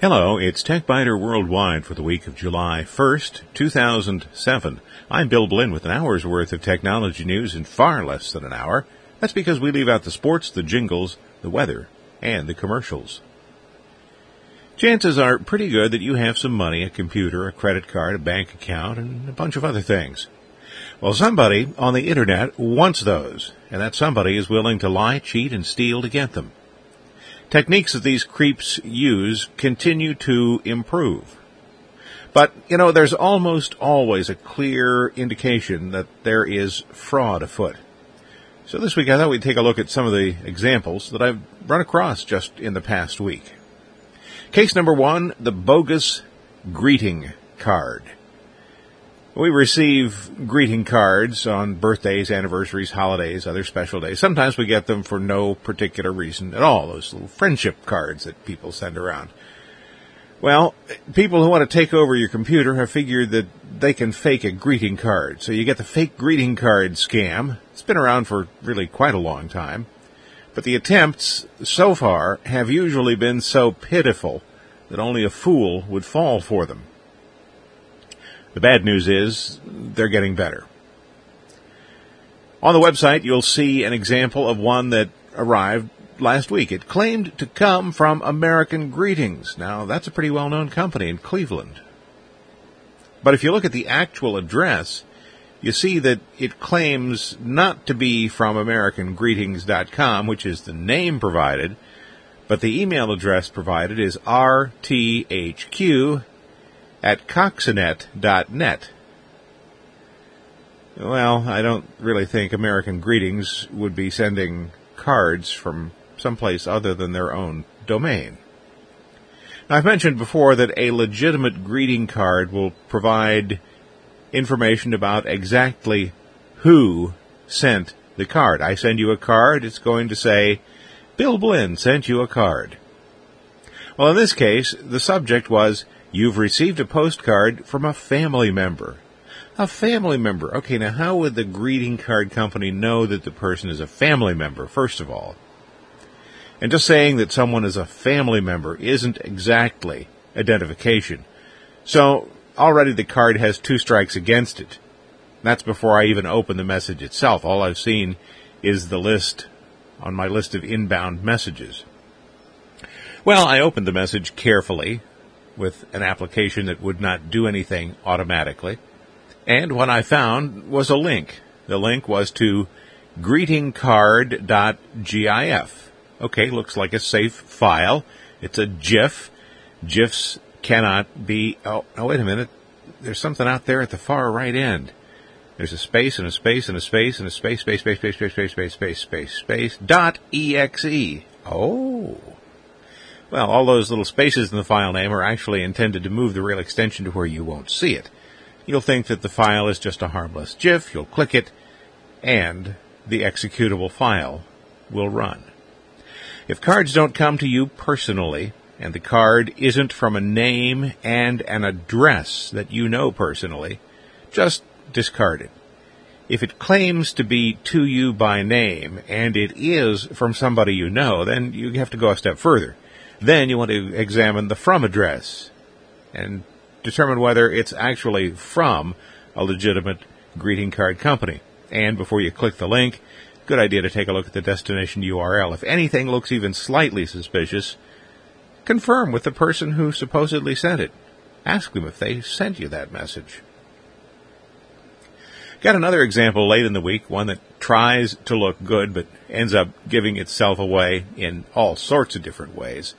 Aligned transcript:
Hello, 0.00 0.36
it's 0.36 0.64
TechByter 0.64 1.20
Worldwide 1.20 1.84
for 1.84 1.94
the 1.94 2.02
week 2.02 2.26
of 2.26 2.34
July 2.34 2.82
1st, 2.84 3.42
2007. 3.54 4.80
I'm 5.08 5.28
Bill 5.28 5.46
Blinn 5.46 5.70
with 5.70 5.84
an 5.84 5.92
hour's 5.92 6.26
worth 6.26 6.52
of 6.52 6.60
technology 6.60 7.24
news 7.24 7.54
in 7.54 7.62
far 7.62 8.04
less 8.04 8.32
than 8.32 8.44
an 8.44 8.52
hour. 8.52 8.84
That's 9.20 9.32
because 9.32 9.60
we 9.60 9.70
leave 9.70 9.88
out 9.88 10.02
the 10.02 10.10
sports, 10.10 10.50
the 10.50 10.64
jingles, 10.64 11.18
the 11.42 11.50
weather, 11.50 11.88
and 12.20 12.48
the 12.48 12.54
commercials. 12.54 13.20
Chances 14.76 15.18
are 15.18 15.38
pretty 15.38 15.68
good 15.68 15.92
that 15.92 16.00
you 16.00 16.16
have 16.16 16.36
some 16.36 16.52
money, 16.52 16.82
a 16.82 16.90
computer, 16.90 17.46
a 17.46 17.52
credit 17.52 17.86
card, 17.86 18.16
a 18.16 18.18
bank 18.18 18.54
account, 18.54 18.98
and 18.98 19.28
a 19.28 19.32
bunch 19.32 19.54
of 19.54 19.64
other 19.64 19.82
things. 19.82 20.26
Well, 21.00 21.14
somebody 21.14 21.72
on 21.78 21.94
the 21.94 22.08
internet 22.08 22.58
wants 22.58 23.02
those, 23.02 23.52
and 23.70 23.80
that 23.80 23.94
somebody 23.94 24.36
is 24.36 24.48
willing 24.48 24.80
to 24.80 24.88
lie, 24.88 25.20
cheat, 25.20 25.52
and 25.52 25.64
steal 25.64 26.02
to 26.02 26.08
get 26.08 26.32
them. 26.32 26.50
Techniques 27.52 27.92
that 27.92 28.02
these 28.02 28.24
creeps 28.24 28.80
use 28.82 29.50
continue 29.58 30.14
to 30.14 30.62
improve. 30.64 31.36
But, 32.32 32.50
you 32.66 32.78
know, 32.78 32.92
there's 32.92 33.12
almost 33.12 33.74
always 33.74 34.30
a 34.30 34.34
clear 34.34 35.08
indication 35.08 35.90
that 35.90 36.06
there 36.22 36.46
is 36.46 36.84
fraud 36.92 37.42
afoot. 37.42 37.76
So 38.64 38.78
this 38.78 38.96
week 38.96 39.10
I 39.10 39.18
thought 39.18 39.28
we'd 39.28 39.42
take 39.42 39.58
a 39.58 39.62
look 39.62 39.78
at 39.78 39.90
some 39.90 40.06
of 40.06 40.12
the 40.12 40.34
examples 40.46 41.10
that 41.10 41.20
I've 41.20 41.40
run 41.66 41.82
across 41.82 42.24
just 42.24 42.58
in 42.58 42.72
the 42.72 42.80
past 42.80 43.20
week. 43.20 43.52
Case 44.50 44.74
number 44.74 44.94
one, 44.94 45.34
the 45.38 45.52
bogus 45.52 46.22
greeting 46.72 47.34
card. 47.58 48.04
We 49.34 49.48
receive 49.48 50.46
greeting 50.46 50.84
cards 50.84 51.46
on 51.46 51.76
birthdays, 51.76 52.30
anniversaries, 52.30 52.90
holidays, 52.90 53.46
other 53.46 53.64
special 53.64 53.98
days. 53.98 54.20
Sometimes 54.20 54.58
we 54.58 54.66
get 54.66 54.86
them 54.86 55.02
for 55.02 55.18
no 55.18 55.54
particular 55.54 56.12
reason 56.12 56.52
at 56.52 56.62
all. 56.62 56.88
Those 56.88 57.14
little 57.14 57.28
friendship 57.28 57.86
cards 57.86 58.24
that 58.24 58.44
people 58.44 58.72
send 58.72 58.98
around. 58.98 59.30
Well, 60.42 60.74
people 61.14 61.42
who 61.42 61.48
want 61.48 61.68
to 61.68 61.78
take 61.78 61.94
over 61.94 62.14
your 62.14 62.28
computer 62.28 62.74
have 62.74 62.90
figured 62.90 63.30
that 63.30 63.46
they 63.80 63.94
can 63.94 64.12
fake 64.12 64.44
a 64.44 64.52
greeting 64.52 64.98
card. 64.98 65.40
So 65.40 65.52
you 65.52 65.64
get 65.64 65.78
the 65.78 65.84
fake 65.84 66.18
greeting 66.18 66.54
card 66.54 66.92
scam. 66.92 67.56
It's 67.72 67.80
been 67.80 67.96
around 67.96 68.26
for 68.26 68.48
really 68.60 68.86
quite 68.86 69.14
a 69.14 69.18
long 69.18 69.48
time. 69.48 69.86
But 70.54 70.64
the 70.64 70.76
attempts 70.76 71.46
so 71.62 71.94
far 71.94 72.38
have 72.44 72.70
usually 72.70 73.16
been 73.16 73.40
so 73.40 73.72
pitiful 73.72 74.42
that 74.90 75.00
only 75.00 75.24
a 75.24 75.30
fool 75.30 75.86
would 75.88 76.04
fall 76.04 76.42
for 76.42 76.66
them. 76.66 76.82
The 78.54 78.60
bad 78.60 78.84
news 78.84 79.08
is 79.08 79.60
they're 79.64 80.08
getting 80.08 80.34
better. 80.34 80.64
On 82.62 82.74
the 82.74 82.80
website, 82.80 83.24
you'll 83.24 83.42
see 83.42 83.84
an 83.84 83.92
example 83.92 84.48
of 84.48 84.58
one 84.58 84.90
that 84.90 85.08
arrived 85.34 85.90
last 86.20 86.50
week. 86.50 86.70
It 86.70 86.86
claimed 86.86 87.36
to 87.38 87.46
come 87.46 87.92
from 87.92 88.22
American 88.22 88.90
Greetings. 88.90 89.56
Now, 89.58 89.84
that's 89.84 90.06
a 90.06 90.12
pretty 90.12 90.30
well 90.30 90.48
known 90.48 90.68
company 90.68 91.08
in 91.08 91.18
Cleveland. 91.18 91.80
But 93.22 93.34
if 93.34 93.42
you 93.42 93.52
look 93.52 93.64
at 93.64 93.72
the 93.72 93.88
actual 93.88 94.36
address, 94.36 95.04
you 95.60 95.72
see 95.72 95.98
that 96.00 96.20
it 96.38 96.60
claims 96.60 97.36
not 97.40 97.86
to 97.86 97.94
be 97.94 98.28
from 98.28 98.56
AmericanGreetings.com, 98.56 100.26
which 100.26 100.44
is 100.44 100.62
the 100.62 100.72
name 100.72 101.20
provided, 101.20 101.76
but 102.48 102.60
the 102.60 102.80
email 102.82 103.12
address 103.12 103.48
provided 103.48 103.98
is 103.98 104.18
rthq 104.26 106.24
at 107.02 107.26
coxinet.net. 107.26 108.90
Well, 110.96 111.48
I 111.48 111.62
don't 111.62 111.88
really 111.98 112.26
think 112.26 112.52
American 112.52 113.00
Greetings 113.00 113.68
would 113.70 113.94
be 113.96 114.10
sending 114.10 114.72
cards 114.96 115.50
from 115.50 115.92
someplace 116.16 116.66
other 116.66 116.94
than 116.94 117.12
their 117.12 117.32
own 117.32 117.64
domain. 117.86 118.38
Now, 119.68 119.76
I've 119.76 119.84
mentioned 119.84 120.18
before 120.18 120.54
that 120.54 120.76
a 120.76 120.90
legitimate 120.90 121.64
greeting 121.64 122.06
card 122.06 122.52
will 122.52 122.72
provide 122.88 123.58
information 124.32 124.92
about 124.92 125.26
exactly 125.26 126.12
who 126.56 127.14
sent 127.46 127.94
the 128.16 128.26
card. 128.26 128.60
I 128.60 128.74
send 128.74 128.98
you 128.98 129.10
a 129.10 129.16
card, 129.16 129.64
it's 129.64 129.78
going 129.78 130.08
to 130.08 130.16
say, 130.16 130.60
Bill 131.16 131.38
Blinn 131.38 131.76
sent 131.76 132.08
you 132.08 132.20
a 132.20 132.28
card. 132.28 132.76
Well, 133.96 134.10
in 134.10 134.16
this 134.16 134.32
case, 134.32 134.74
the 134.80 135.00
subject 135.00 135.50
was 135.50 135.84
You've 136.12 136.36
received 136.36 136.78
a 136.78 136.84
postcard 136.84 137.64
from 137.64 137.86
a 137.86 137.94
family 137.94 138.50
member. 138.50 138.98
A 139.56 139.66
family 139.66 140.18
member. 140.18 140.54
Okay, 140.58 140.76
now 140.76 140.92
how 140.92 141.16
would 141.16 141.34
the 141.34 141.44
greeting 141.44 141.96
card 141.96 142.30
company 142.30 142.70
know 142.70 143.06
that 143.06 143.24
the 143.24 143.30
person 143.30 143.70
is 143.70 143.80
a 143.80 143.86
family 143.86 144.34
member, 144.34 144.66
first 144.66 145.00
of 145.00 145.10
all? 145.10 145.36
And 146.60 146.70
just 146.70 146.86
saying 146.86 147.16
that 147.16 147.32
someone 147.32 147.64
is 147.64 147.78
a 147.78 147.86
family 147.86 148.42
member 148.42 148.76
isn't 148.76 149.16
exactly 149.22 150.06
identification. 150.36 151.24
So 151.84 152.28
already 152.58 152.92
the 152.92 153.04
card 153.04 153.38
has 153.38 153.58
two 153.58 153.78
strikes 153.78 154.14
against 154.14 154.60
it. 154.60 154.78
That's 155.42 155.62
before 155.62 156.00
I 156.00 156.04
even 156.04 156.26
open 156.26 156.58
the 156.58 156.64
message 156.64 157.02
itself. 157.02 157.44
All 157.44 157.62
I've 157.62 157.78
seen 157.78 158.16
is 158.62 158.90
the 158.90 158.98
list 158.98 159.46
on 160.00 160.14
my 160.14 160.26
list 160.26 160.54
of 160.54 160.62
inbound 160.62 161.24
messages. 161.24 161.84
Well, 163.24 163.46
I 163.46 163.60
opened 163.60 163.86
the 163.86 163.92
message 163.92 164.36
carefully, 164.36 165.00
with 165.56 165.84
an 165.94 166.02
application 166.02 166.66
that 166.66 166.80
would 166.80 167.00
not 167.00 167.30
do 167.30 167.46
anything 167.46 167.94
automatically. 168.04 168.78
And 169.46 169.72
what 169.72 169.90
I 169.90 170.02
found 170.02 170.70
was 170.70 170.90
a 170.90 170.96
link. 170.96 171.40
The 171.66 171.78
link 171.78 172.08
was 172.08 172.30
to 172.32 172.68
greetingcard.gif. 173.20 175.92
Okay, 176.20 176.50
looks 176.50 176.76
like 176.76 176.92
a 176.92 177.00
safe 177.00 177.34
file. 177.34 178.04
It's 178.40 178.58
a 178.58 178.66
GIF. 178.66 179.30
GIFs 179.84 180.38
cannot 180.62 181.26
be. 181.26 181.58
Oh, 181.64 181.84
oh, 181.96 182.06
wait 182.06 182.20
a 182.20 182.24
minute. 182.24 182.48
There's 183.00 183.18
something 183.18 183.48
out 183.48 183.66
there 183.66 183.82
at 183.82 183.90
the 183.90 183.98
far 183.98 184.30
right 184.30 184.54
end. 184.54 184.92
There's 185.56 185.72
a 185.72 185.78
space 185.78 186.18
and 186.18 186.26
a 186.26 186.30
space 186.30 186.68
and 186.68 186.78
a 186.78 186.80
space 186.80 187.18
and 187.18 187.26
a 187.26 187.30
space, 187.30 187.60
space, 187.60 187.80
space, 187.80 187.98
space, 187.98 188.14
space, 188.14 188.32
space, 188.32 188.52
space, 188.52 188.74
space, 188.74 189.00
space, 189.00 189.34
space, 189.34 189.76
dot 189.76 190.18
exe. 190.32 191.24
Oh. 191.44 192.31
Well, 193.32 193.50
all 193.50 193.64
those 193.64 193.88
little 193.88 194.04
spaces 194.04 194.50
in 194.52 194.58
the 194.58 194.62
file 194.62 194.92
name 194.92 195.10
are 195.10 195.22
actually 195.22 195.62
intended 195.62 196.02
to 196.02 196.10
move 196.10 196.34
the 196.34 196.42
real 196.42 196.58
extension 196.58 197.06
to 197.06 197.10
where 197.12 197.24
you 197.24 197.42
won't 197.42 197.70
see 197.70 197.94
it. 197.94 198.10
You'll 198.66 198.82
think 198.82 199.06
that 199.06 199.22
the 199.22 199.30
file 199.30 199.68
is 199.68 199.78
just 199.78 200.02
a 200.02 200.08
harmless 200.08 200.52
GIF, 200.52 200.92
you'll 200.92 201.06
click 201.06 201.34
it, 201.34 201.50
and 202.22 202.74
the 203.06 203.22
executable 203.22 203.90
file 203.90 204.42
will 204.90 205.08
run. 205.08 205.44
If 206.46 206.60
cards 206.60 206.92
don't 206.92 207.14
come 207.14 207.38
to 207.38 207.48
you 207.48 207.68
personally, 207.68 208.52
and 208.78 208.92
the 208.92 209.00
card 209.00 209.54
isn't 209.56 209.94
from 209.94 210.14
a 210.14 210.20
name 210.20 210.92
and 211.02 211.40
an 211.42 211.64
address 211.64 212.50
that 212.50 212.70
you 212.70 212.86
know 212.86 213.10
personally, 213.10 213.80
just 214.30 214.62
discard 214.92 215.40
it. 215.40 215.50
If 216.28 216.42
it 216.42 216.58
claims 216.58 217.14
to 217.14 217.24
be 217.24 217.54
to 217.64 217.86
you 217.86 218.12
by 218.12 218.42
name 218.42 219.00
and 219.08 219.38
it 219.38 219.52
is 219.56 220.04
from 220.12 220.34
somebody 220.34 220.74
you 220.74 220.90
know, 220.90 221.24
then 221.24 221.54
you 221.54 221.72
have 221.78 221.90
to 221.90 221.96
go 221.96 222.10
a 222.10 222.16
step 222.18 222.36
further. 222.36 222.76
Then 223.22 223.48
you 223.48 223.56
want 223.56 223.70
to 223.70 223.94
examine 223.94 224.48
the 224.48 224.56
from 224.56 224.82
address 224.82 225.50
and 226.12 226.42
determine 226.82 227.20
whether 227.20 227.48
it's 227.48 227.72
actually 227.72 228.32
from 228.32 228.96
a 229.36 229.44
legitimate 229.44 230.00
greeting 230.36 230.72
card 230.72 230.98
company. 230.98 231.40
And 231.70 231.96
before 231.96 232.20
you 232.20 232.32
click 232.32 232.56
the 232.56 232.66
link, 232.66 233.00
good 233.46 233.60
idea 233.60 233.80
to 233.82 233.90
take 233.90 234.08
a 234.08 234.12
look 234.12 234.26
at 234.26 234.32
the 234.32 234.42
destination 234.42 235.02
URL. 235.02 235.54
If 235.54 235.62
anything 235.62 236.08
looks 236.08 236.32
even 236.32 236.52
slightly 236.52 237.06
suspicious, 237.06 237.76
confirm 238.64 239.12
with 239.12 239.22
the 239.22 239.30
person 239.30 239.72
who 239.72 239.92
supposedly 239.92 240.56
sent 240.56 240.80
it. 240.80 240.90
Ask 241.46 241.72
them 241.74 241.86
if 241.86 242.00
they 242.00 242.20
sent 242.22 242.58
you 242.58 242.66
that 242.68 242.90
message. 242.90 243.40
Got 245.60 245.76
another 245.76 246.02
example 246.02 246.48
late 246.48 246.66
in 246.66 246.72
the 246.72 246.80
week, 246.80 247.08
one 247.08 247.28
that 247.28 247.60
tries 247.60 248.16
to 248.24 248.36
look 248.36 248.64
good 248.64 248.92
but 248.92 249.06
ends 249.30 249.54
up 249.54 249.68
giving 249.88 250.16
itself 250.16 250.58
away 250.58 251.04
in 251.16 251.44
all 251.54 251.76
sorts 251.76 252.16
of 252.16 252.22
different 252.22 252.56
ways. 252.56 252.96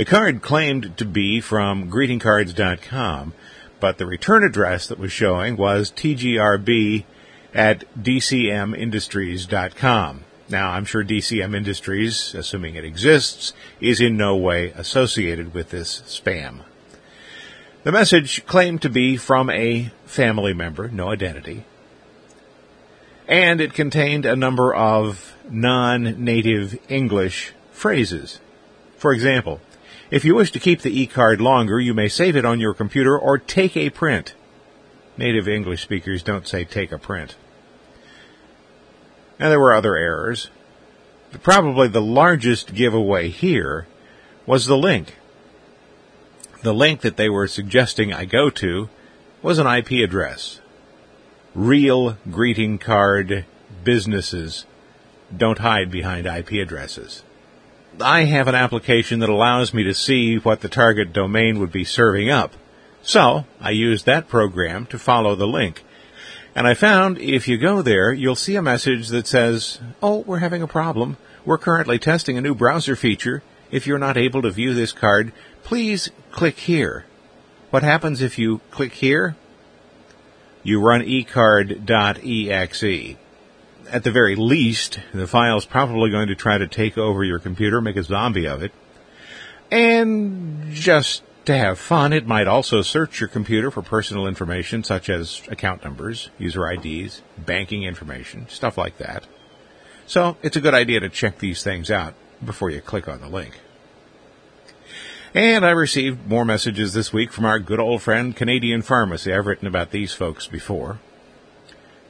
The 0.00 0.06
card 0.06 0.40
claimed 0.40 0.96
to 0.96 1.04
be 1.04 1.42
from 1.42 1.90
greetingcards.com, 1.90 3.34
but 3.80 3.98
the 3.98 4.06
return 4.06 4.44
address 4.44 4.86
that 4.86 4.98
was 4.98 5.12
showing 5.12 5.58
was 5.58 5.92
tgrb 5.92 7.04
at 7.52 7.84
dcmindustries.com. 8.02 10.24
Now, 10.48 10.70
I'm 10.70 10.86
sure 10.86 11.04
DCM 11.04 11.54
Industries, 11.54 12.34
assuming 12.34 12.76
it 12.76 12.84
exists, 12.86 13.52
is 13.78 14.00
in 14.00 14.16
no 14.16 14.34
way 14.36 14.70
associated 14.70 15.52
with 15.52 15.68
this 15.68 16.00
spam. 16.06 16.60
The 17.82 17.92
message 17.92 18.46
claimed 18.46 18.80
to 18.80 18.88
be 18.88 19.18
from 19.18 19.50
a 19.50 19.92
family 20.06 20.54
member, 20.54 20.88
no 20.88 21.10
identity, 21.10 21.66
and 23.28 23.60
it 23.60 23.74
contained 23.74 24.24
a 24.24 24.34
number 24.34 24.74
of 24.74 25.36
non-native 25.50 26.78
English 26.88 27.52
phrases. 27.70 28.40
For 28.96 29.12
example, 29.12 29.60
if 30.10 30.24
you 30.24 30.34
wish 30.34 30.50
to 30.52 30.60
keep 30.60 30.82
the 30.82 31.00
e-card 31.00 31.40
longer, 31.40 31.78
you 31.78 31.94
may 31.94 32.08
save 32.08 32.36
it 32.36 32.44
on 32.44 32.60
your 32.60 32.74
computer 32.74 33.16
or 33.18 33.38
take 33.38 33.76
a 33.76 33.90
print. 33.90 34.34
Native 35.16 35.46
English 35.46 35.82
speakers 35.82 36.22
don't 36.22 36.48
say 36.48 36.64
take 36.64 36.92
a 36.92 36.98
print. 36.98 37.36
And 39.38 39.50
there 39.50 39.60
were 39.60 39.74
other 39.74 39.96
errors. 39.96 40.50
Probably 41.42 41.88
the 41.88 42.02
largest 42.02 42.74
giveaway 42.74 43.28
here 43.28 43.86
was 44.46 44.66
the 44.66 44.76
link. 44.76 45.16
The 46.62 46.74
link 46.74 47.02
that 47.02 47.16
they 47.16 47.28
were 47.28 47.46
suggesting 47.46 48.12
I 48.12 48.24
go 48.24 48.50
to 48.50 48.88
was 49.42 49.58
an 49.58 49.66
IP 49.66 49.92
address. 50.04 50.60
Real 51.54 52.18
greeting 52.30 52.78
card 52.78 53.44
businesses 53.84 54.66
don't 55.34 55.58
hide 55.58 55.90
behind 55.90 56.26
IP 56.26 56.52
addresses. 56.52 57.22
I 57.98 58.24
have 58.24 58.48
an 58.48 58.54
application 58.54 59.20
that 59.20 59.28
allows 59.28 59.74
me 59.74 59.82
to 59.84 59.94
see 59.94 60.36
what 60.36 60.60
the 60.60 60.68
target 60.68 61.12
domain 61.12 61.58
would 61.58 61.72
be 61.72 61.84
serving 61.84 62.30
up. 62.30 62.52
So 63.02 63.46
I 63.60 63.70
used 63.70 64.06
that 64.06 64.28
program 64.28 64.86
to 64.86 64.98
follow 64.98 65.34
the 65.34 65.46
link. 65.46 65.82
And 66.54 66.66
I 66.66 66.74
found 66.74 67.18
if 67.18 67.48
you 67.48 67.58
go 67.58 67.82
there, 67.82 68.12
you'll 68.12 68.36
see 68.36 68.56
a 68.56 68.62
message 68.62 69.08
that 69.08 69.26
says, 69.26 69.80
Oh, 70.02 70.18
we're 70.18 70.38
having 70.38 70.62
a 70.62 70.68
problem. 70.68 71.16
We're 71.44 71.58
currently 71.58 71.98
testing 71.98 72.36
a 72.36 72.42
new 72.42 72.54
browser 72.54 72.96
feature. 72.96 73.42
If 73.70 73.86
you're 73.86 73.98
not 73.98 74.16
able 74.16 74.42
to 74.42 74.50
view 74.50 74.74
this 74.74 74.92
card, 74.92 75.32
please 75.62 76.10
click 76.32 76.58
here. 76.58 77.04
What 77.70 77.82
happens 77.82 78.20
if 78.20 78.38
you 78.38 78.60
click 78.70 78.94
here? 78.94 79.36
You 80.62 80.80
run 80.80 81.02
ecard.exe. 81.02 81.76
At 83.90 84.04
the 84.04 84.12
very 84.12 84.36
least, 84.36 85.00
the 85.12 85.26
file's 85.26 85.64
probably 85.64 86.10
going 86.10 86.28
to 86.28 86.36
try 86.36 86.58
to 86.58 86.68
take 86.68 86.96
over 86.96 87.24
your 87.24 87.40
computer, 87.40 87.80
make 87.80 87.96
a 87.96 88.04
zombie 88.04 88.46
of 88.46 88.62
it. 88.62 88.72
And 89.70 90.72
just 90.72 91.24
to 91.46 91.56
have 91.56 91.78
fun, 91.78 92.12
it 92.12 92.26
might 92.26 92.46
also 92.46 92.82
search 92.82 93.18
your 93.18 93.28
computer 93.28 93.70
for 93.70 93.82
personal 93.82 94.28
information 94.28 94.84
such 94.84 95.10
as 95.10 95.42
account 95.48 95.82
numbers, 95.82 96.30
user 96.38 96.70
IDs, 96.70 97.22
banking 97.36 97.82
information, 97.82 98.48
stuff 98.48 98.78
like 98.78 98.98
that. 98.98 99.26
So 100.06 100.36
it's 100.42 100.56
a 100.56 100.60
good 100.60 100.74
idea 100.74 101.00
to 101.00 101.08
check 101.08 101.38
these 101.38 101.64
things 101.64 101.90
out 101.90 102.14
before 102.44 102.70
you 102.70 102.80
click 102.80 103.08
on 103.08 103.20
the 103.20 103.28
link. 103.28 103.58
And 105.34 105.64
I 105.64 105.70
received 105.70 106.28
more 106.28 106.44
messages 106.44 106.92
this 106.92 107.12
week 107.12 107.32
from 107.32 107.44
our 107.44 107.58
good 107.58 107.80
old 107.80 108.02
friend 108.02 108.36
Canadian 108.36 108.82
Pharmacy. 108.82 109.32
I've 109.32 109.46
written 109.46 109.66
about 109.66 109.90
these 109.90 110.12
folks 110.12 110.46
before. 110.46 111.00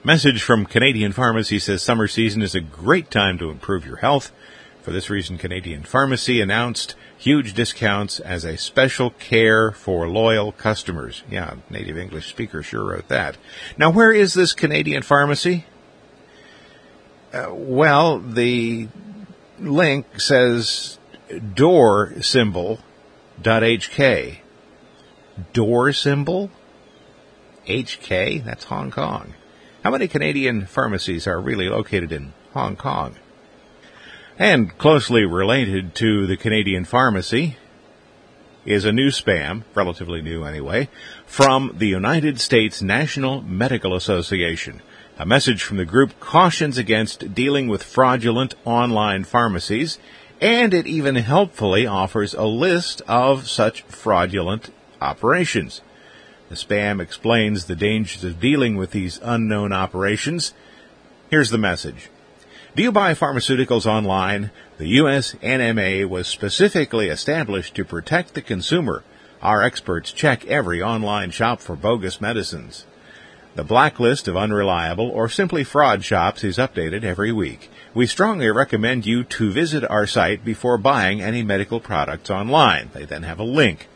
Message 0.03 0.43
from 0.43 0.65
Canadian 0.65 1.13
Pharmacy 1.13 1.59
says 1.59 1.83
summer 1.83 2.09
season 2.09 2.41
is 2.41 2.55
a 2.55 2.61
great 2.63 3.11
time 3.11 3.37
to 3.37 3.51
improve 3.51 3.85
your 3.85 3.97
health. 3.97 4.33
For 4.81 4.93
this 4.93 5.11
reason, 5.11 5.37
Canadian 5.37 5.83
Pharmacy 5.83 6.41
announced 6.41 6.95
huge 7.19 7.53
discounts 7.53 8.19
as 8.19 8.43
a 8.43 8.57
special 8.57 9.11
care 9.11 9.73
for 9.73 10.09
loyal 10.09 10.53
customers. 10.53 11.23
Yeah, 11.31 11.57
native 11.69 11.99
English 11.99 12.31
speaker 12.31 12.63
sure 12.63 12.83
wrote 12.83 13.09
that. 13.09 13.37
Now, 13.77 13.91
where 13.91 14.11
is 14.11 14.33
this 14.33 14.55
Canadian 14.55 15.03
Pharmacy? 15.03 15.67
Uh, 17.35 17.49
well, 17.51 18.21
the 18.21 18.89
link 19.59 20.19
says 20.19 20.99
door 21.53 22.15
symbol 22.23 22.81
dot 23.41 23.63
HK. 23.63 24.39
Door 25.53 25.93
symbol? 25.93 26.51
HK? 27.67 28.43
That's 28.43 28.65
Hong 28.65 28.91
Kong. 28.91 29.35
How 29.83 29.91
many 29.91 30.09
Canadian 30.09 30.67
pharmacies 30.67 31.27
are 31.27 31.41
really 31.41 31.71
located 31.71 32.13
in 32.13 32.35
Hong 32.53 32.77
Kong? 32.77 33.17
And 34.39 34.77
closely 34.77 35.25
related 35.25 35.95
to 35.95 36.27
the 36.27 36.37
Canadian 36.37 36.85
pharmacy 36.85 37.57
is 38.67 38.85
a 38.85 38.93
new 38.93 39.09
spam, 39.09 39.63
relatively 39.75 40.21
new 40.21 40.45
anyway, 40.45 40.91
from 41.25 41.77
the 41.79 41.89
United 41.89 42.39
States 42.39 42.83
National 42.83 43.41
Medical 43.41 43.95
Association. 43.95 44.83
A 45.19 45.25
message 45.25 45.63
from 45.63 45.79
the 45.79 45.87
group 45.87 46.21
cautions 46.21 46.77
against 46.77 47.35
dealing 47.35 47.67
with 47.67 47.83
fraudulent 47.83 48.55
online 48.67 49.25
pharmacies, 49.25 49.99
and 50.43 50.75
it 50.75 50.87
even 50.87 51.15
helpfully 51.15 51.87
offers 51.87 52.35
a 52.35 52.45
list 52.45 53.01
of 53.09 53.49
such 53.49 53.81
fraudulent 53.85 54.71
operations. 55.01 55.81
The 56.51 56.57
spam 56.57 57.01
explains 57.01 57.67
the 57.67 57.77
dangers 57.77 58.25
of 58.25 58.41
dealing 58.41 58.77
with 58.77 58.91
these 58.91 59.21
unknown 59.23 59.73
operations. 59.73 60.53
Here's 61.31 61.51
the 61.51 61.59
message. 61.59 62.11
Do 62.75 62.83
you 62.83 62.91
buy 62.91 63.15
pharmaceuticals 63.15 63.87
online? 63.87 64.51
The 64.77 64.89
U.S. 64.89 65.35
NMA 65.43 66.09
was 66.09 66.27
specifically 66.27 67.07
established 67.07 67.77
to 67.77 67.85
protect 67.85 68.35
the 68.35 68.43
consumer. 68.43 69.05
Our 69.41 69.63
experts 69.63 70.11
check 70.11 70.45
every 70.47 70.83
online 70.83 71.31
shop 71.31 71.61
for 71.61 71.77
bogus 71.77 72.21
medicines. 72.21 72.85
The 73.55 73.63
blacklist 73.63 74.27
of 74.27 74.37
unreliable 74.37 75.09
or 75.09 75.29
simply 75.29 75.63
fraud 75.63 76.05
shops 76.05 76.43
is 76.43 76.59
updated 76.59 77.05
every 77.05 77.31
week. 77.31 77.71
We 77.95 78.07
strongly 78.07 78.51
recommend 78.51 79.07
you 79.07 79.23
to 79.23 79.53
visit 79.53 79.89
our 79.89 80.07
site 80.09 80.45
before 80.45 80.79
buying 80.79 81.23
any 81.23 81.45
medical 81.45 81.79
products 81.79 82.29
online. 82.29 82.91
They 82.93 83.05
then 83.05 83.23
have 83.23 83.39
a 83.39 83.45
link. 83.45 83.87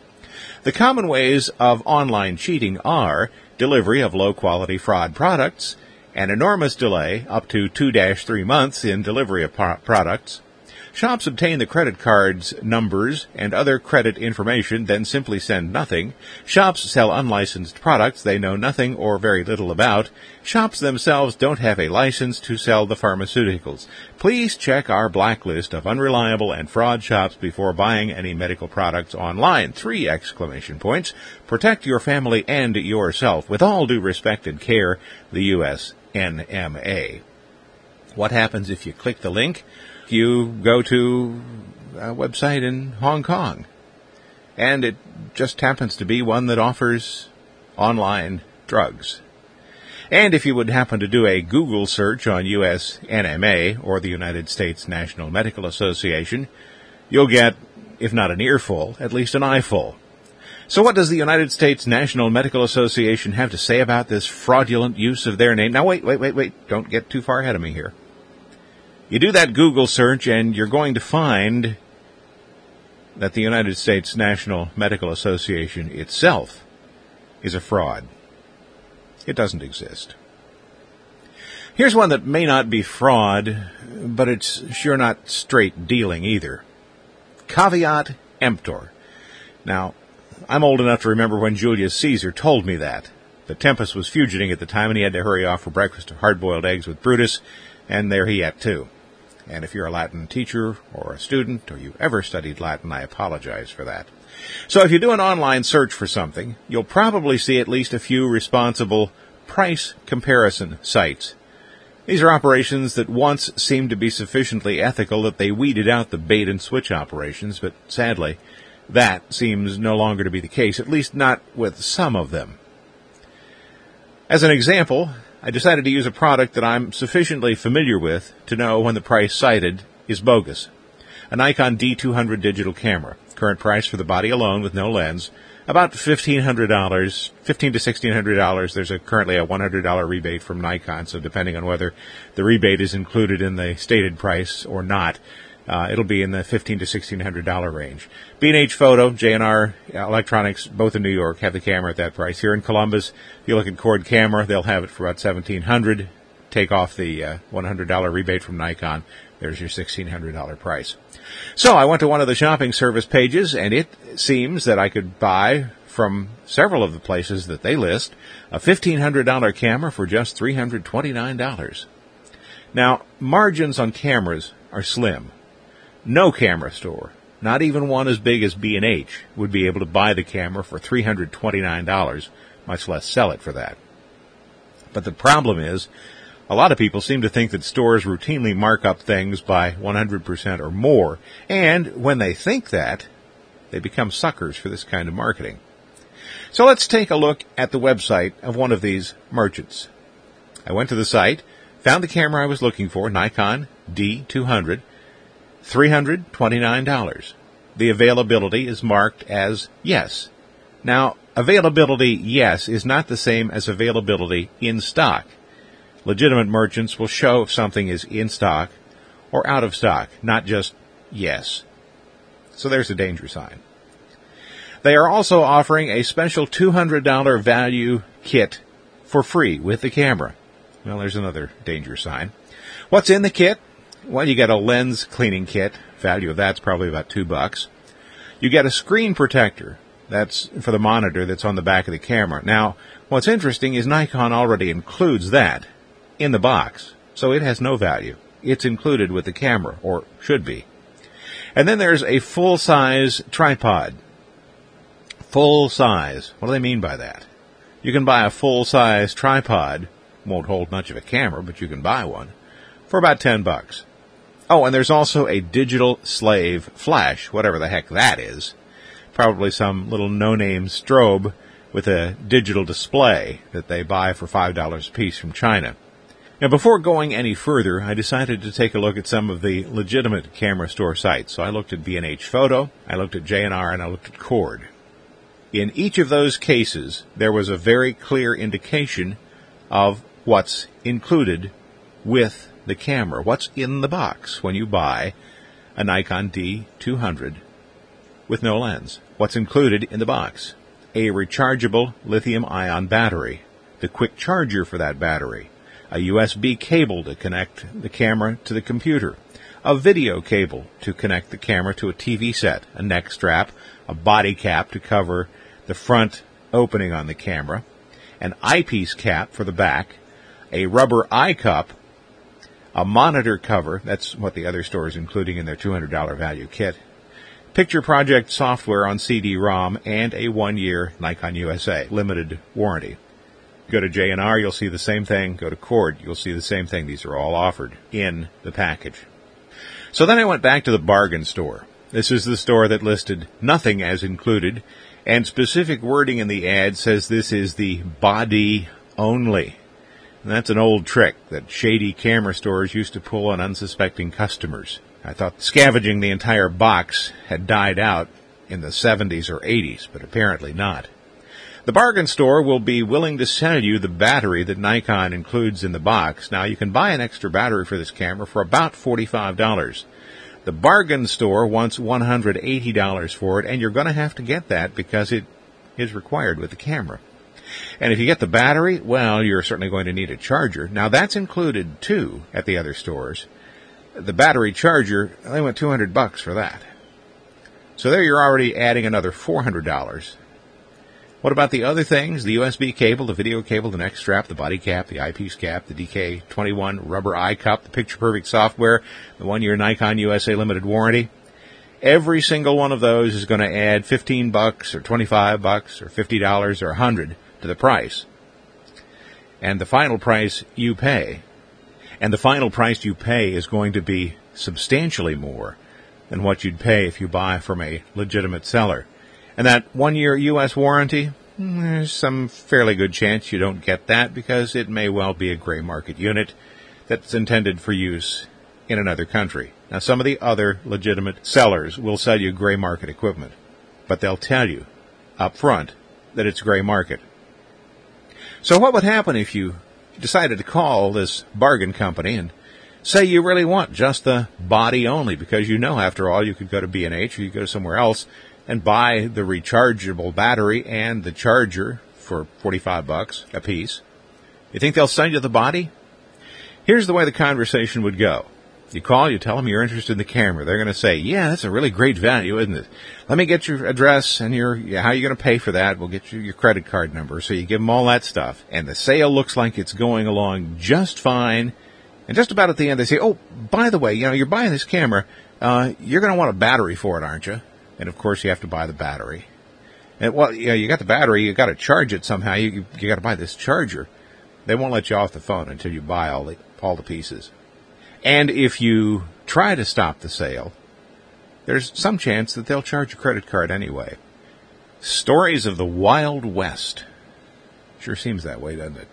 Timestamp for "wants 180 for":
371.46-373.40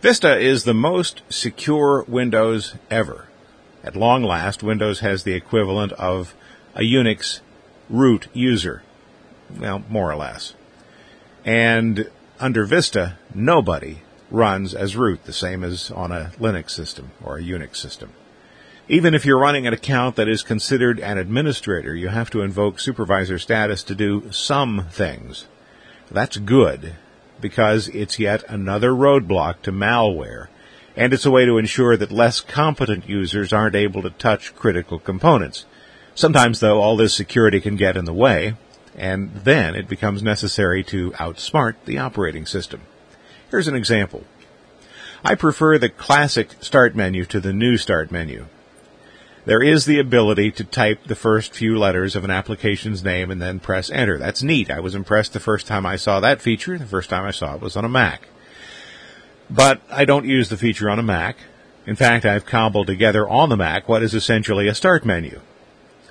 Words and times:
Vista 0.00 0.38
is 0.38 0.64
the 0.64 0.74
most 0.74 1.22
secure 1.28 2.04
Windows 2.08 2.74
ever. 2.90 3.28
At 3.82 3.96
long 3.96 4.22
last, 4.22 4.62
Windows 4.62 5.00
has 5.00 5.24
the 5.24 5.34
equivalent 5.34 5.92
of 5.92 6.34
a 6.74 6.80
Unix 6.80 7.40
root 7.90 8.28
user. 8.32 8.82
Well, 9.58 9.82
more 9.90 10.10
or 10.10 10.16
less. 10.16 10.54
And 11.44 12.10
under 12.40 12.64
Vista, 12.64 13.18
nobody 13.34 14.03
runs 14.34 14.74
as 14.74 14.96
root, 14.96 15.24
the 15.24 15.32
same 15.32 15.62
as 15.64 15.90
on 15.90 16.12
a 16.12 16.32
Linux 16.38 16.70
system 16.70 17.12
or 17.22 17.38
a 17.38 17.42
Unix 17.42 17.76
system. 17.76 18.12
Even 18.88 19.14
if 19.14 19.24
you're 19.24 19.38
running 19.38 19.66
an 19.66 19.72
account 19.72 20.16
that 20.16 20.28
is 20.28 20.42
considered 20.42 21.00
an 21.00 21.16
administrator, 21.16 21.94
you 21.94 22.08
have 22.08 22.28
to 22.30 22.42
invoke 22.42 22.78
supervisor 22.78 23.38
status 23.38 23.82
to 23.84 23.94
do 23.94 24.30
some 24.30 24.86
things. 24.90 25.46
That's 26.10 26.36
good 26.36 26.96
because 27.40 27.88
it's 27.88 28.18
yet 28.18 28.44
another 28.48 28.90
roadblock 28.90 29.62
to 29.62 29.72
malware, 29.72 30.48
and 30.96 31.12
it's 31.12 31.26
a 31.26 31.30
way 31.30 31.44
to 31.46 31.58
ensure 31.58 31.96
that 31.96 32.12
less 32.12 32.40
competent 32.40 33.08
users 33.08 33.52
aren't 33.52 33.74
able 33.74 34.02
to 34.02 34.10
touch 34.10 34.54
critical 34.54 34.98
components. 34.98 35.64
Sometimes, 36.14 36.60
though, 36.60 36.80
all 36.80 36.96
this 36.96 37.14
security 37.14 37.60
can 37.60 37.76
get 37.76 37.96
in 37.96 38.04
the 38.04 38.12
way, 38.12 38.54
and 38.96 39.34
then 39.34 39.74
it 39.74 39.88
becomes 39.88 40.22
necessary 40.22 40.84
to 40.84 41.10
outsmart 41.12 41.74
the 41.86 41.98
operating 41.98 42.46
system. 42.46 42.82
Here's 43.50 43.68
an 43.68 43.74
example. 43.74 44.24
I 45.24 45.34
prefer 45.34 45.78
the 45.78 45.88
classic 45.88 46.50
start 46.60 46.94
menu 46.94 47.24
to 47.26 47.40
the 47.40 47.52
new 47.52 47.76
start 47.76 48.10
menu. 48.10 48.46
There 49.46 49.62
is 49.62 49.84
the 49.84 49.98
ability 49.98 50.52
to 50.52 50.64
type 50.64 51.04
the 51.04 51.14
first 51.14 51.54
few 51.54 51.78
letters 51.78 52.16
of 52.16 52.24
an 52.24 52.30
application's 52.30 53.04
name 53.04 53.30
and 53.30 53.42
then 53.42 53.60
press 53.60 53.90
enter. 53.90 54.18
That's 54.18 54.42
neat. 54.42 54.70
I 54.70 54.80
was 54.80 54.94
impressed 54.94 55.34
the 55.34 55.40
first 55.40 55.66
time 55.66 55.84
I 55.84 55.96
saw 55.96 56.20
that 56.20 56.40
feature. 56.40 56.78
The 56.78 56.86
first 56.86 57.10
time 57.10 57.24
I 57.24 57.30
saw 57.30 57.54
it 57.54 57.60
was 57.60 57.76
on 57.76 57.84
a 57.84 57.88
Mac. 57.88 58.28
But 59.50 59.82
I 59.90 60.06
don't 60.06 60.24
use 60.24 60.48
the 60.48 60.56
feature 60.56 60.88
on 60.88 60.98
a 60.98 61.02
Mac. 61.02 61.36
In 61.86 61.96
fact, 61.96 62.24
I've 62.24 62.46
cobbled 62.46 62.86
together 62.86 63.28
on 63.28 63.50
the 63.50 63.56
Mac 63.56 63.86
what 63.86 64.02
is 64.02 64.14
essentially 64.14 64.66
a 64.66 64.74
start 64.74 65.04
menu. 65.04 65.40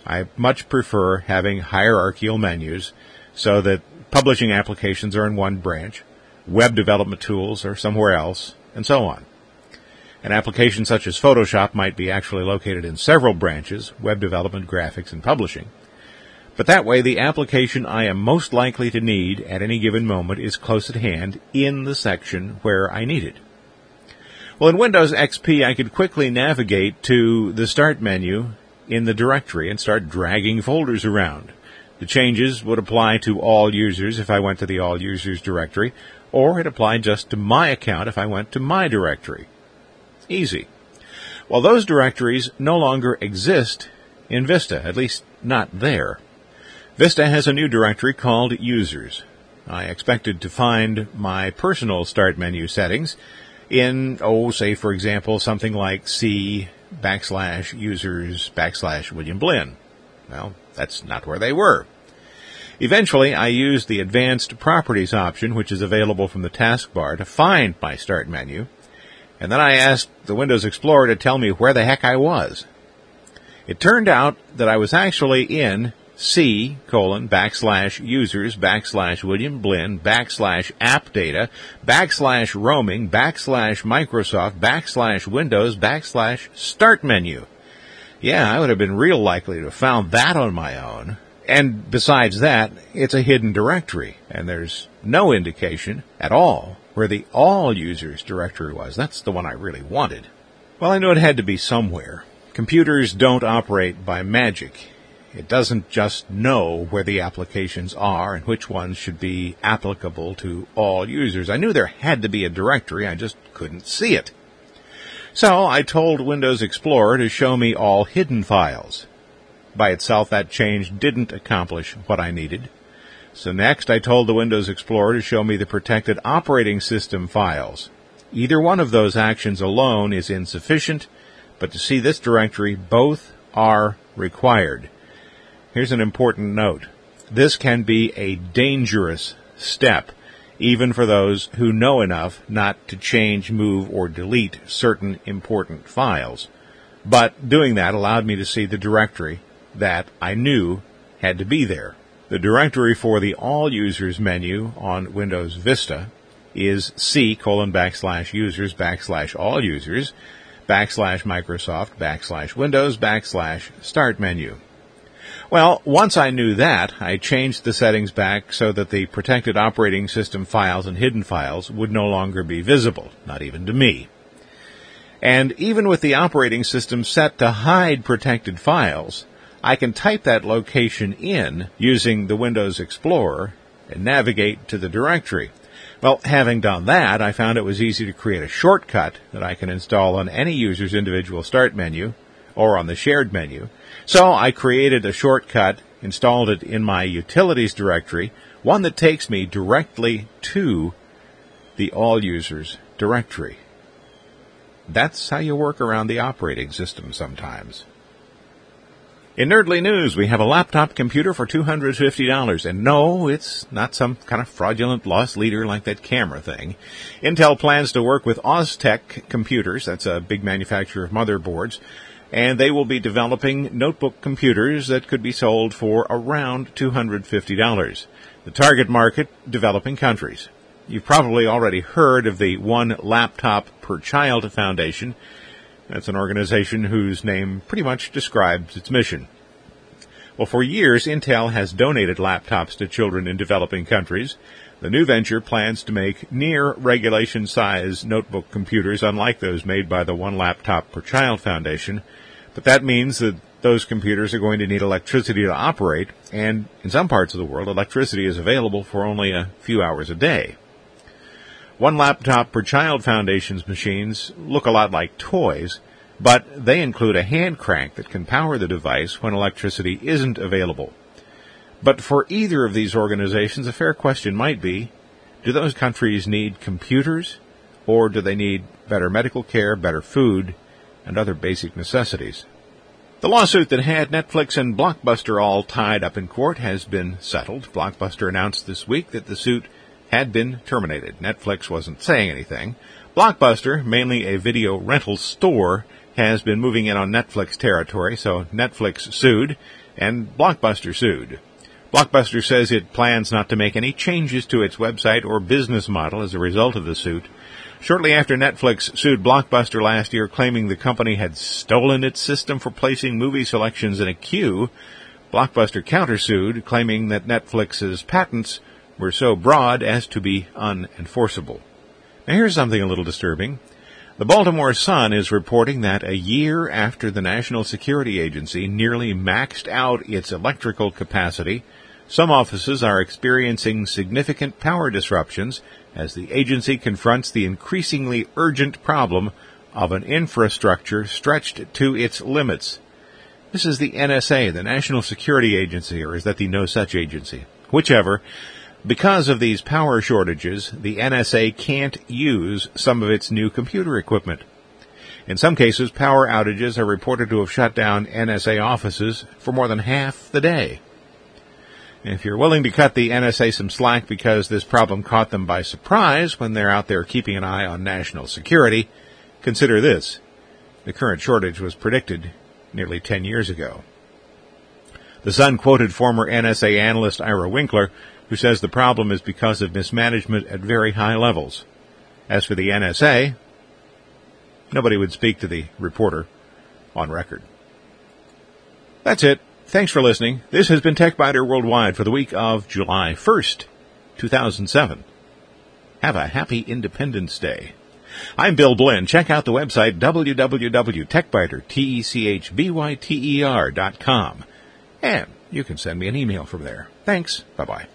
I 0.05 0.27
much 0.37 0.69
prefer 0.69 1.19
having 1.19 1.59
hierarchical 1.59 2.37
menus 2.37 2.93
so 3.33 3.61
that 3.61 3.81
publishing 4.11 4.51
applications 4.51 5.15
are 5.15 5.25
in 5.25 5.35
one 5.35 5.57
branch, 5.57 6.03
web 6.47 6.75
development 6.75 7.21
tools 7.21 7.65
are 7.65 7.75
somewhere 7.75 8.13
else, 8.13 8.55
and 8.75 8.85
so 8.85 9.05
on. 9.05 9.25
An 10.23 10.31
application 10.31 10.85
such 10.85 11.05
as 11.05 11.19
Photoshop 11.19 11.73
might 11.73 11.97
be 11.97 12.09
actually 12.09 12.43
located 12.43 12.85
in 12.85 12.95
several 12.95 13.33
branches, 13.33 13.91
web 14.01 14.19
development, 14.19 14.67
graphics, 14.67 15.11
and 15.11 15.21
publishing. 15.21 15.69
But 16.55 16.67
that 16.67 16.85
way, 16.85 17.01
the 17.01 17.19
application 17.19 17.85
I 17.85 18.05
am 18.05 18.17
most 18.17 18.53
likely 18.53 18.91
to 18.91 19.01
need 19.01 19.41
at 19.41 19.61
any 19.61 19.79
given 19.79 20.05
moment 20.05 20.39
is 20.39 20.55
close 20.55 20.89
at 20.89 20.95
hand 20.95 21.39
in 21.51 21.83
the 21.83 21.95
section 21.95 22.59
where 22.61 22.91
I 22.91 23.05
need 23.05 23.23
it. 23.23 23.35
Well, 24.59 24.69
in 24.69 24.77
Windows 24.77 25.11
XP, 25.11 25.65
I 25.65 25.73
could 25.73 25.93
quickly 25.93 26.29
navigate 26.29 27.01
to 27.03 27.51
the 27.53 27.67
Start 27.67 28.01
menu 28.01 28.51
in 28.87 29.05
the 29.05 29.13
directory 29.13 29.69
and 29.69 29.79
start 29.79 30.09
dragging 30.09 30.61
folders 30.61 31.05
around. 31.05 31.51
The 31.99 32.05
changes 32.05 32.63
would 32.63 32.79
apply 32.79 33.17
to 33.19 33.39
all 33.39 33.73
users 33.73 34.19
if 34.19 34.29
I 34.29 34.39
went 34.39 34.59
to 34.59 34.65
the 34.65 34.79
All 34.79 35.01
Users 35.01 35.41
directory, 35.41 35.93
or 36.33 36.59
it 36.59 36.67
applied 36.67 37.03
just 37.03 37.29
to 37.29 37.37
my 37.37 37.69
account 37.69 38.09
if 38.09 38.17
I 38.17 38.25
went 38.25 38.51
to 38.51 38.59
my 38.59 38.89
directory. 38.89 39.47
Easy. 40.27 40.67
Well, 41.47 41.61
those 41.61 41.85
directories 41.85 42.49
no 42.59 42.77
longer 42.77 43.17
exist 43.21 43.87
in 44.29 44.45
Vista, 44.45 44.83
at 44.83 44.97
least 44.97 45.23
not 45.41 45.69
there. 45.71 46.19
Vista 46.97 47.27
has 47.27 47.47
a 47.47 47.53
new 47.53 47.67
directory 47.67 48.13
called 48.13 48.59
Users. 48.59 49.23
I 49.67 49.85
expected 49.85 50.41
to 50.41 50.49
find 50.49 51.07
my 51.13 51.51
personal 51.51 52.03
start 52.03 52.37
menu 52.37 52.67
settings 52.67 53.15
in, 53.69 54.17
oh, 54.21 54.51
say 54.51 54.75
for 54.75 54.91
example, 54.91 55.39
something 55.39 55.73
like 55.73 56.07
C 56.07 56.69
backslash 56.93 57.77
users 57.79 58.49
backslash 58.55 59.11
William 59.11 59.39
Blinn. 59.39 59.77
Well, 60.29 60.53
that's 60.73 61.03
not 61.03 61.25
where 61.25 61.39
they 61.39 61.53
were. 61.53 61.85
Eventually, 62.83 63.33
I 63.33 63.47
used 63.47 63.87
the 63.87 64.01
Advanced 64.01 64.59
Properties 64.59 65.13
option, 65.13 65.55
which 65.55 65.71
is 65.71 65.81
available 65.81 66.27
from 66.27 66.41
the 66.41 66.49
taskbar, 66.49 67.17
to 67.17 67.23
find 67.23 67.75
my 67.81 67.95
Start 67.95 68.27
menu, 68.27 68.67
and 69.39 69.49
then 69.49 69.61
I 69.61 69.75
asked 69.75 70.09
the 70.25 70.35
Windows 70.35 70.65
Explorer 70.65 71.07
to 71.07 71.15
tell 71.15 71.37
me 71.37 71.49
where 71.49 71.71
the 71.71 71.85
heck 71.85 72.03
I 72.03 72.17
was. 72.17 72.65
It 73.67 73.79
turned 73.79 74.09
out 74.09 74.35
that 74.57 74.67
I 74.67 74.75
was 74.75 74.93
actually 74.93 75.43
in 75.43 75.93
C 76.17 76.75
colon 76.87 77.29
backslash 77.29 78.05
users 78.05 78.57
backslash 78.57 79.23
William 79.23 79.59
Blinn 79.59 79.97
backslash 79.97 80.73
app 80.81 81.13
data 81.13 81.49
backslash 81.87 82.53
roaming 82.53 83.09
backslash 83.09 83.83
Microsoft 83.83 84.59
backslash 84.59 85.25
Windows 85.25 85.77
backslash 85.77 86.49
start 86.53 87.01
menu. 87.01 87.45
Yeah, 88.19 88.53
I 88.53 88.59
would 88.59 88.67
have 88.67 88.77
been 88.77 88.97
real 88.97 89.23
likely 89.23 89.59
to 89.59 89.63
have 89.63 89.73
found 89.73 90.11
that 90.11 90.35
on 90.35 90.53
my 90.53 90.75
own. 90.75 91.15
And 91.47 91.89
besides 91.91 92.39
that, 92.39 92.71
it's 92.93 93.13
a 93.13 93.21
hidden 93.21 93.51
directory, 93.51 94.17
and 94.29 94.47
there's 94.47 94.87
no 95.03 95.33
indication 95.33 96.03
at 96.19 96.31
all 96.31 96.77
where 96.93 97.07
the 97.07 97.25
all 97.33 97.75
users 97.75 98.21
directory 98.21 98.73
was. 98.73 98.95
That's 98.95 99.21
the 99.21 99.31
one 99.31 99.45
I 99.45 99.51
really 99.53 99.81
wanted. 99.81 100.27
Well, 100.79 100.91
I 100.91 100.99
knew 100.99 101.11
it 101.11 101.17
had 101.17 101.37
to 101.37 101.43
be 101.43 101.57
somewhere. 101.57 102.23
Computers 102.53 103.13
don't 103.13 103.43
operate 103.43 104.05
by 104.05 104.23
magic. 104.23 104.91
It 105.35 105.47
doesn't 105.47 105.89
just 105.89 106.29
know 106.29 106.85
where 106.91 107.03
the 107.03 107.19
applications 107.19 107.95
are 107.95 108.35
and 108.35 108.45
which 108.45 108.69
ones 108.69 108.97
should 108.97 109.19
be 109.19 109.55
applicable 109.63 110.35
to 110.35 110.67
all 110.75 111.09
users. 111.09 111.49
I 111.49 111.57
knew 111.57 111.73
there 111.73 111.87
had 111.87 112.21
to 112.21 112.29
be 112.29 112.45
a 112.45 112.49
directory, 112.49 113.07
I 113.07 113.15
just 113.15 113.35
couldn't 113.53 113.87
see 113.87 114.15
it. 114.15 114.31
So 115.33 115.65
I 115.65 115.81
told 115.81 116.21
Windows 116.21 116.61
Explorer 116.61 117.17
to 117.17 117.29
show 117.29 117.57
me 117.57 117.73
all 117.73 118.05
hidden 118.05 118.43
files. 118.43 119.07
By 119.75 119.89
itself, 119.91 120.29
that 120.29 120.49
change 120.49 120.99
didn't 120.99 121.31
accomplish 121.31 121.93
what 122.05 122.19
I 122.19 122.31
needed. 122.31 122.69
So 123.33 123.51
next, 123.51 123.89
I 123.89 123.97
told 123.97 124.27
the 124.27 124.33
Windows 124.33 124.69
Explorer 124.69 125.13
to 125.13 125.21
show 125.21 125.43
me 125.43 125.57
the 125.57 125.65
protected 125.65 126.19
operating 126.23 126.79
system 126.79 127.27
files. 127.27 127.89
Either 128.31 128.59
one 128.59 128.79
of 128.79 128.91
those 128.91 129.15
actions 129.15 129.61
alone 129.61 130.13
is 130.13 130.29
insufficient, 130.29 131.07
but 131.57 131.71
to 131.71 131.79
see 131.79 131.99
this 131.99 132.19
directory, 132.19 132.75
both 132.75 133.33
are 133.53 133.97
required. 134.15 134.89
Here's 135.73 135.91
an 135.91 136.01
important 136.01 136.53
note. 136.53 136.87
This 137.31 137.55
can 137.57 137.81
be 137.81 138.11
a 138.15 138.35
dangerous 138.35 139.33
step, 139.55 140.11
even 140.59 140.93
for 140.93 141.07
those 141.07 141.49
who 141.55 141.73
know 141.73 142.01
enough 142.01 142.41
not 142.47 142.87
to 142.89 142.95
change, 142.95 143.49
move, 143.49 143.89
or 143.91 144.07
delete 144.07 144.59
certain 144.67 145.19
important 145.25 145.87
files. 145.87 146.47
But 147.03 147.49
doing 147.49 147.73
that 147.75 147.95
allowed 147.95 148.25
me 148.25 148.35
to 148.35 148.45
see 148.45 148.67
the 148.67 148.77
directory 148.77 149.41
that 149.75 150.07
I 150.21 150.35
knew 150.35 150.81
had 151.19 151.37
to 151.39 151.45
be 151.45 151.65
there. 151.65 151.95
The 152.29 152.39
directory 152.39 152.95
for 152.95 153.19
the 153.19 153.35
All 153.35 153.71
Users 153.71 154.19
menu 154.19 154.71
on 154.77 155.13
Windows 155.13 155.55
Vista 155.55 156.07
is 156.55 156.91
C 156.95 157.35
colon 157.35 157.71
backslash 157.71 158.33
users 158.33 158.73
backslash 158.73 159.37
all 159.37 159.63
users 159.63 160.13
backslash 160.67 161.23
Microsoft 161.23 161.97
backslash 161.99 162.55
Windows 162.55 162.97
backslash 162.97 163.69
start 163.81 164.19
menu. 164.19 164.57
Well, 165.49 165.81
once 165.85 166.17
I 166.17 166.31
knew 166.31 166.55
that, 166.55 166.93
I 166.99 167.17
changed 167.17 167.63
the 167.63 167.73
settings 167.73 168.11
back 168.11 168.53
so 168.53 168.71
that 168.71 168.89
the 168.89 169.05
protected 169.07 169.57
operating 169.57 170.07
system 170.07 170.45
files 170.45 170.87
and 170.87 170.97
hidden 170.97 171.23
files 171.23 171.69
would 171.69 171.91
no 171.91 172.05
longer 172.05 172.43
be 172.43 172.61
visible, 172.61 173.11
not 173.25 173.41
even 173.41 173.65
to 173.65 173.73
me. 173.73 174.07
And 175.21 175.53
even 175.53 175.87
with 175.87 176.01
the 176.01 176.15
operating 176.15 176.63
system 176.63 177.03
set 177.03 177.37
to 177.37 177.51
hide 177.51 178.03
protected 178.03 178.59
files, 178.59 179.25
I 179.63 179.77
can 179.77 179.93
type 179.93 180.23
that 180.23 180.43
location 180.43 181.13
in 181.13 181.69
using 181.77 182.27
the 182.27 182.35
Windows 182.35 182.81
Explorer 182.81 183.53
and 183.89 184.03
navigate 184.03 184.67
to 184.67 184.77
the 184.77 184.89
directory. 184.89 185.51
Well, 186.01 186.19
having 186.25 186.59
done 186.59 186.85
that, 186.85 187.21
I 187.21 187.31
found 187.31 187.57
it 187.57 187.63
was 187.63 187.81
easy 187.81 188.05
to 188.05 188.11
create 188.11 188.43
a 188.43 188.49
shortcut 188.49 189.15
that 189.31 189.41
I 189.41 189.55
can 189.55 189.69
install 189.69 190.17
on 190.17 190.27
any 190.27 190.51
user's 190.53 190.93
individual 190.93 191.43
start 191.43 191.73
menu 191.75 192.13
or 192.55 192.77
on 192.77 192.87
the 192.87 192.95
shared 192.95 193.31
menu. 193.31 193.69
So 194.05 194.33
I 194.33 194.51
created 194.51 195.05
a 195.05 195.13
shortcut, 195.13 195.79
installed 196.01 196.49
it 196.49 196.61
in 196.61 196.83
my 196.83 197.03
utilities 197.03 197.73
directory, 197.73 198.33
one 198.63 198.81
that 198.81 198.97
takes 198.97 199.29
me 199.29 199.45
directly 199.45 200.27
to 200.41 200.93
the 201.77 201.91
all 201.93 202.21
users 202.21 202.77
directory. 202.97 203.59
That's 204.89 205.29
how 205.29 205.37
you 205.37 205.55
work 205.55 205.79
around 205.79 206.07
the 206.07 206.19
operating 206.19 206.71
system 206.73 207.13
sometimes. 207.13 207.85
In 209.35 209.49
Nerdly 209.49 209.81
News, 209.81 210.15
we 210.15 210.27
have 210.27 210.39
a 210.39 210.45
laptop 210.45 210.93
computer 210.93 211.33
for 211.33 211.47
$250. 211.47 212.69
And 212.69 212.83
no, 212.83 213.27
it's 213.27 213.65
not 213.71 213.95
some 213.95 214.15
kind 214.27 214.39
of 214.39 214.47
fraudulent 214.47 215.07
loss 215.07 215.35
leader 215.35 215.65
like 215.65 215.85
that 215.85 216.03
camera 216.03 216.39
thing. 216.39 216.75
Intel 217.23 217.57
plans 217.57 217.91
to 217.93 218.03
work 218.03 218.27
with 218.27 218.37
Asustek 218.43 219.27
Computers, 219.29 219.85
that's 219.85 220.05
a 220.05 220.19
big 220.19 220.43
manufacturer 220.43 221.05
of 221.05 221.09
motherboards, 221.09 221.79
and 222.31 222.59
they 222.59 222.69
will 222.69 222.85
be 222.85 222.99
developing 222.99 223.75
notebook 223.75 224.21
computers 224.21 224.85
that 224.89 225.07
could 225.07 225.23
be 225.23 225.31
sold 225.31 225.73
for 225.73 226.05
around 226.11 226.75
$250. 226.75 228.05
The 228.45 228.51
target 228.51 228.87
market, 228.87 229.29
developing 229.49 229.95
countries. 229.95 230.49
You've 230.87 231.05
probably 231.05 231.47
already 231.47 231.79
heard 231.79 232.27
of 232.27 232.37
the 232.37 232.57
One 232.57 232.97
Laptop 233.01 233.69
Per 233.81 233.97
Child 233.97 234.51
Foundation. 234.53 235.15
That's 235.89 236.07
an 236.07 236.15
organization 236.15 236.85
whose 236.85 237.23
name 237.23 237.61
pretty 237.67 237.83
much 237.83 238.11
describes 238.11 238.77
its 238.77 238.89
mission. 238.89 239.27
Well, 240.37 240.45
for 240.47 240.63
years, 240.63 241.05
Intel 241.05 241.51
has 241.51 241.73
donated 241.73 242.17
laptops 242.17 242.75
to 242.77 242.87
children 242.87 243.27
in 243.27 243.37
developing 243.37 243.85
countries. 243.85 244.35
The 244.79 244.89
new 244.89 245.05
venture 245.05 245.39
plans 245.39 245.83
to 245.83 245.91
make 245.91 246.31
near 246.31 246.73
regulation 246.73 247.45
size 247.45 248.03
notebook 248.03 248.49
computers 248.49 249.03
unlike 249.03 249.39
those 249.39 249.65
made 249.65 249.87
by 249.87 250.03
the 250.03 250.15
One 250.15 250.37
Laptop 250.37 250.91
Per 250.91 251.01
Child 251.01 251.41
Foundation. 251.41 252.01
But 252.55 252.63
that 252.63 252.83
means 252.83 253.19
that 253.19 253.35
those 253.61 253.85
computers 253.85 254.33
are 254.33 254.39
going 254.39 254.59
to 254.59 254.67
need 254.67 254.81
electricity 254.81 255.43
to 255.43 255.53
operate, 255.53 256.09
and 256.31 256.65
in 256.83 256.89
some 256.89 257.07
parts 257.07 257.33
of 257.33 257.37
the 257.37 257.45
world, 257.45 257.67
electricity 257.67 258.25
is 258.25 258.37
available 258.37 258.83
for 258.83 259.05
only 259.05 259.31
a 259.31 259.49
few 259.61 259.81
hours 259.81 260.09
a 260.09 260.15
day. 260.15 260.57
One 261.83 261.97
Laptop 261.97 262.53
Per 262.53 262.61
Child 262.61 263.03
Foundation's 263.03 263.67
machines 263.67 264.31
look 264.37 264.65
a 264.65 264.71
lot 264.71 264.91
like 264.91 265.17
toys, 265.17 265.81
but 266.17 266.45
they 266.65 266.81
include 266.81 267.17
a 267.17 267.23
hand 267.23 267.57
crank 267.57 267.95
that 267.95 268.09
can 268.09 268.25
power 268.25 268.57
the 268.57 268.69
device 268.69 269.21
when 269.21 269.33
electricity 269.33 269.99
isn't 270.01 270.37
available. 270.37 270.93
But 271.83 271.99
for 271.99 272.25
either 272.29 272.63
of 272.63 272.73
these 272.73 272.95
organizations, 272.95 273.67
a 273.67 273.73
fair 273.73 273.93
question 273.93 274.33
might 274.33 274.61
be, 274.61 274.93
do 275.43 275.51
those 275.51 275.73
countries 275.73 276.25
need 276.25 276.61
computers, 276.61 277.39
or 277.85 278.07
do 278.07 278.21
they 278.21 278.35
need 278.35 278.63
better 278.87 279.09
medical 279.09 279.43
care, 279.43 279.75
better 279.75 280.01
food, 280.01 280.55
and 281.05 281.17
other 281.17 281.33
basic 281.33 281.75
necessities? 281.75 282.45
The 283.19 283.27
lawsuit 283.27 283.67
that 283.67 283.81
had 283.81 284.09
Netflix 284.09 284.55
and 284.55 284.77
Blockbuster 284.77 285.43
all 285.43 285.63
tied 285.63 286.01
up 286.01 286.17
in 286.17 286.29
court 286.29 286.59
has 286.59 286.85
been 286.85 287.17
settled. 287.19 287.73
Blockbuster 287.73 288.29
announced 288.29 288.67
this 288.67 288.87
week 288.87 289.11
that 289.11 289.25
the 289.25 289.35
suit 289.35 289.65
had 290.13 290.31
been 290.31 290.61
terminated. 290.67 291.17
Netflix 291.17 291.71
wasn't 291.71 291.99
saying 291.99 292.29
anything. 292.29 292.75
Blockbuster, 293.17 293.83
mainly 293.83 294.27
a 294.27 294.37
video 294.37 294.77
rental 294.77 295.17
store, 295.17 295.85
has 296.15 296.43
been 296.43 296.59
moving 296.59 296.85
in 296.85 296.95
on 296.95 297.09
Netflix 297.09 297.57
territory, 297.57 298.15
so 298.15 298.45
Netflix 298.53 299.11
sued 299.11 299.57
and 299.97 300.37
Blockbuster 300.37 300.95
sued. 300.95 301.39
Blockbuster 301.91 302.45
says 302.45 302.71
it 302.71 302.93
plans 302.93 303.31
not 303.31 303.49
to 303.49 303.55
make 303.55 303.75
any 303.75 303.91
changes 303.91 304.45
to 304.45 304.61
its 304.61 304.75
website 304.75 305.25
or 305.25 305.39
business 305.39 305.89
model 305.89 306.21
as 306.21 306.35
a 306.35 306.39
result 306.39 306.75
of 306.75 306.85
the 306.85 306.95
suit. 306.95 307.23
Shortly 307.81 308.13
after 308.13 308.37
Netflix 308.37 308.95
sued 308.95 309.23
Blockbuster 309.23 309.81
last 309.81 310.13
year, 310.13 310.27
claiming 310.27 310.67
the 310.67 310.75
company 310.75 311.15
had 311.15 311.37
stolen 311.37 312.03
its 312.03 312.19
system 312.19 312.59
for 312.59 312.69
placing 312.69 313.17
movie 313.17 313.45
selections 313.45 313.99
in 313.99 314.07
a 314.07 314.13
queue, 314.13 314.69
Blockbuster 315.31 315.83
countersued, 315.83 316.65
claiming 316.65 317.07
that 317.07 317.25
Netflix's 317.25 318.03
patents 318.03 318.59
were 318.97 319.11
so 319.11 319.35
broad 319.35 319.83
as 319.83 320.07
to 320.07 320.21
be 320.21 320.47
unenforceable. 320.55 321.61
Now 322.27 322.35
here's 322.35 322.55
something 322.55 322.81
a 322.81 322.87
little 322.87 323.03
disturbing. 323.03 323.59
The 324.17 324.25
Baltimore 324.25 324.73
Sun 324.73 325.11
is 325.11 325.31
reporting 325.31 325.81
that 325.81 326.03
a 326.03 326.15
year 326.15 326.69
after 326.69 327.09
the 327.09 327.21
National 327.21 327.63
Security 327.63 328.19
Agency 328.19 328.67
nearly 328.67 329.13
maxed 329.13 329.67
out 329.67 330.07
its 330.07 330.31
electrical 330.31 330.91
capacity, 330.91 331.63
some 332.07 332.29
offices 332.29 332.83
are 332.83 333.01
experiencing 333.01 333.87
significant 333.87 334.59
power 334.59 334.91
disruptions 334.91 335.61
as 335.95 336.13
the 336.13 336.31
agency 336.31 336.77
confronts 336.77 337.31
the 337.31 337.45
increasingly 337.45 338.27
urgent 338.37 338.83
problem 338.83 339.31
of 339.73 339.91
an 339.91 340.03
infrastructure 340.03 341.05
stretched 341.05 341.73
to 341.73 341.95
its 341.95 342.21
limits. 342.21 342.79
This 343.51 343.65
is 343.65 343.79
the 343.79 343.91
NSA, 343.91 344.53
the 344.53 344.63
National 344.63 345.01
Security 345.01 345.55
Agency, 345.55 346.03
or 346.03 346.15
is 346.15 346.23
that 346.23 346.37
the 346.37 346.47
No 346.47 346.65
Such 346.65 346.93
Agency? 346.93 347.45
Whichever. 347.71 348.21
Because 348.85 349.29
of 349.29 349.39
these 349.39 349.61
power 349.61 350.01
shortages, 350.01 350.71
the 350.71 350.97
NSA 350.97 351.55
can't 351.55 351.97
use 352.09 352.67
some 352.75 353.01
of 353.01 353.09
its 353.09 353.31
new 353.31 353.49
computer 353.49 353.97
equipment. 353.97 354.41
In 355.25 355.37
some 355.37 355.55
cases, 355.55 355.89
power 355.89 356.27
outages 356.27 356.77
are 356.77 356.85
reported 356.85 357.29
to 357.29 357.39
have 357.39 357.51
shut 357.51 357.73
down 357.73 358.07
NSA 358.07 358.61
offices 358.61 359.23
for 359.37 359.53
more 359.53 359.69
than 359.69 359.79
half 359.79 360.29
the 360.31 360.41
day. 360.41 360.81
If 362.03 362.25
you're 362.25 362.37
willing 362.37 362.63
to 362.63 362.71
cut 362.71 362.95
the 362.95 363.11
NSA 363.11 363.53
some 363.53 363.69
slack 363.69 364.05
because 364.05 364.49
this 364.49 364.65
problem 364.65 365.01
caught 365.03 365.29
them 365.29 365.45
by 365.45 365.61
surprise 365.61 366.37
when 366.37 366.51
they're 366.51 366.69
out 366.69 366.87
there 366.87 367.05
keeping 367.05 367.37
an 367.37 367.45
eye 367.45 367.65
on 367.65 367.85
national 367.85 368.27
security, 368.27 368.89
consider 369.41 369.79
this. 369.79 370.19
The 370.83 370.91
current 370.91 371.21
shortage 371.21 371.61
was 371.61 371.75
predicted 371.75 372.31
nearly 372.73 372.99
10 372.99 373.23
years 373.23 373.49
ago. 373.49 373.83
The 375.23 375.31
Sun 375.31 375.57
quoted 375.59 375.93
former 375.93 376.29
NSA 376.29 376.77
analyst 376.77 377.21
Ira 377.21 377.47
Winkler 377.47 377.89
who 378.29 378.35
says 378.35 378.61
the 378.61 378.69
problem 378.69 379.11
is 379.11 379.21
because 379.21 379.61
of 379.61 379.73
mismanagement 379.73 380.47
at 380.47 380.59
very 380.59 380.93
high 380.93 381.15
levels. 381.15 381.65
As 382.29 382.45
for 382.45 382.55
the 382.55 382.69
NSA, 382.69 383.35
nobody 384.71 384.97
would 384.97 385.11
speak 385.11 385.39
to 385.39 385.47
the 385.47 385.65
reporter 385.77 386.27
on 386.95 387.11
record. 387.11 387.41
That's 389.03 389.23
it. 389.23 389.39
Thanks 389.65 389.91
for 389.91 390.01
listening. 390.01 390.41
This 390.51 390.67
has 390.69 390.81
been 390.81 390.95
TechByter 390.95 391.47
Worldwide 391.47 391.97
for 391.97 392.03
the 392.03 392.11
week 392.11 392.33
of 392.33 392.67
July 392.67 393.13
1st, 393.13 393.65
2007. 394.17 395.03
Have 396.01 396.15
a 396.15 396.27
happy 396.27 396.59
Independence 396.59 397.39
Day. 397.39 397.73
I'm 398.37 398.55
Bill 398.55 398.75
Blinn. 398.75 399.05
Check 399.05 399.29
out 399.29 399.45
the 399.45 399.51
website 399.51 399.99
www.techbyter, 399.99 401.63
com, 403.99 404.43
And 405.01 405.27
you 405.49 405.63
can 405.63 405.77
send 405.77 405.99
me 405.99 406.07
an 406.07 406.15
email 406.15 406.45
from 406.45 406.63
there. 406.63 406.89
Thanks. 407.05 407.43
Bye 407.55 407.65
bye. 407.65 407.87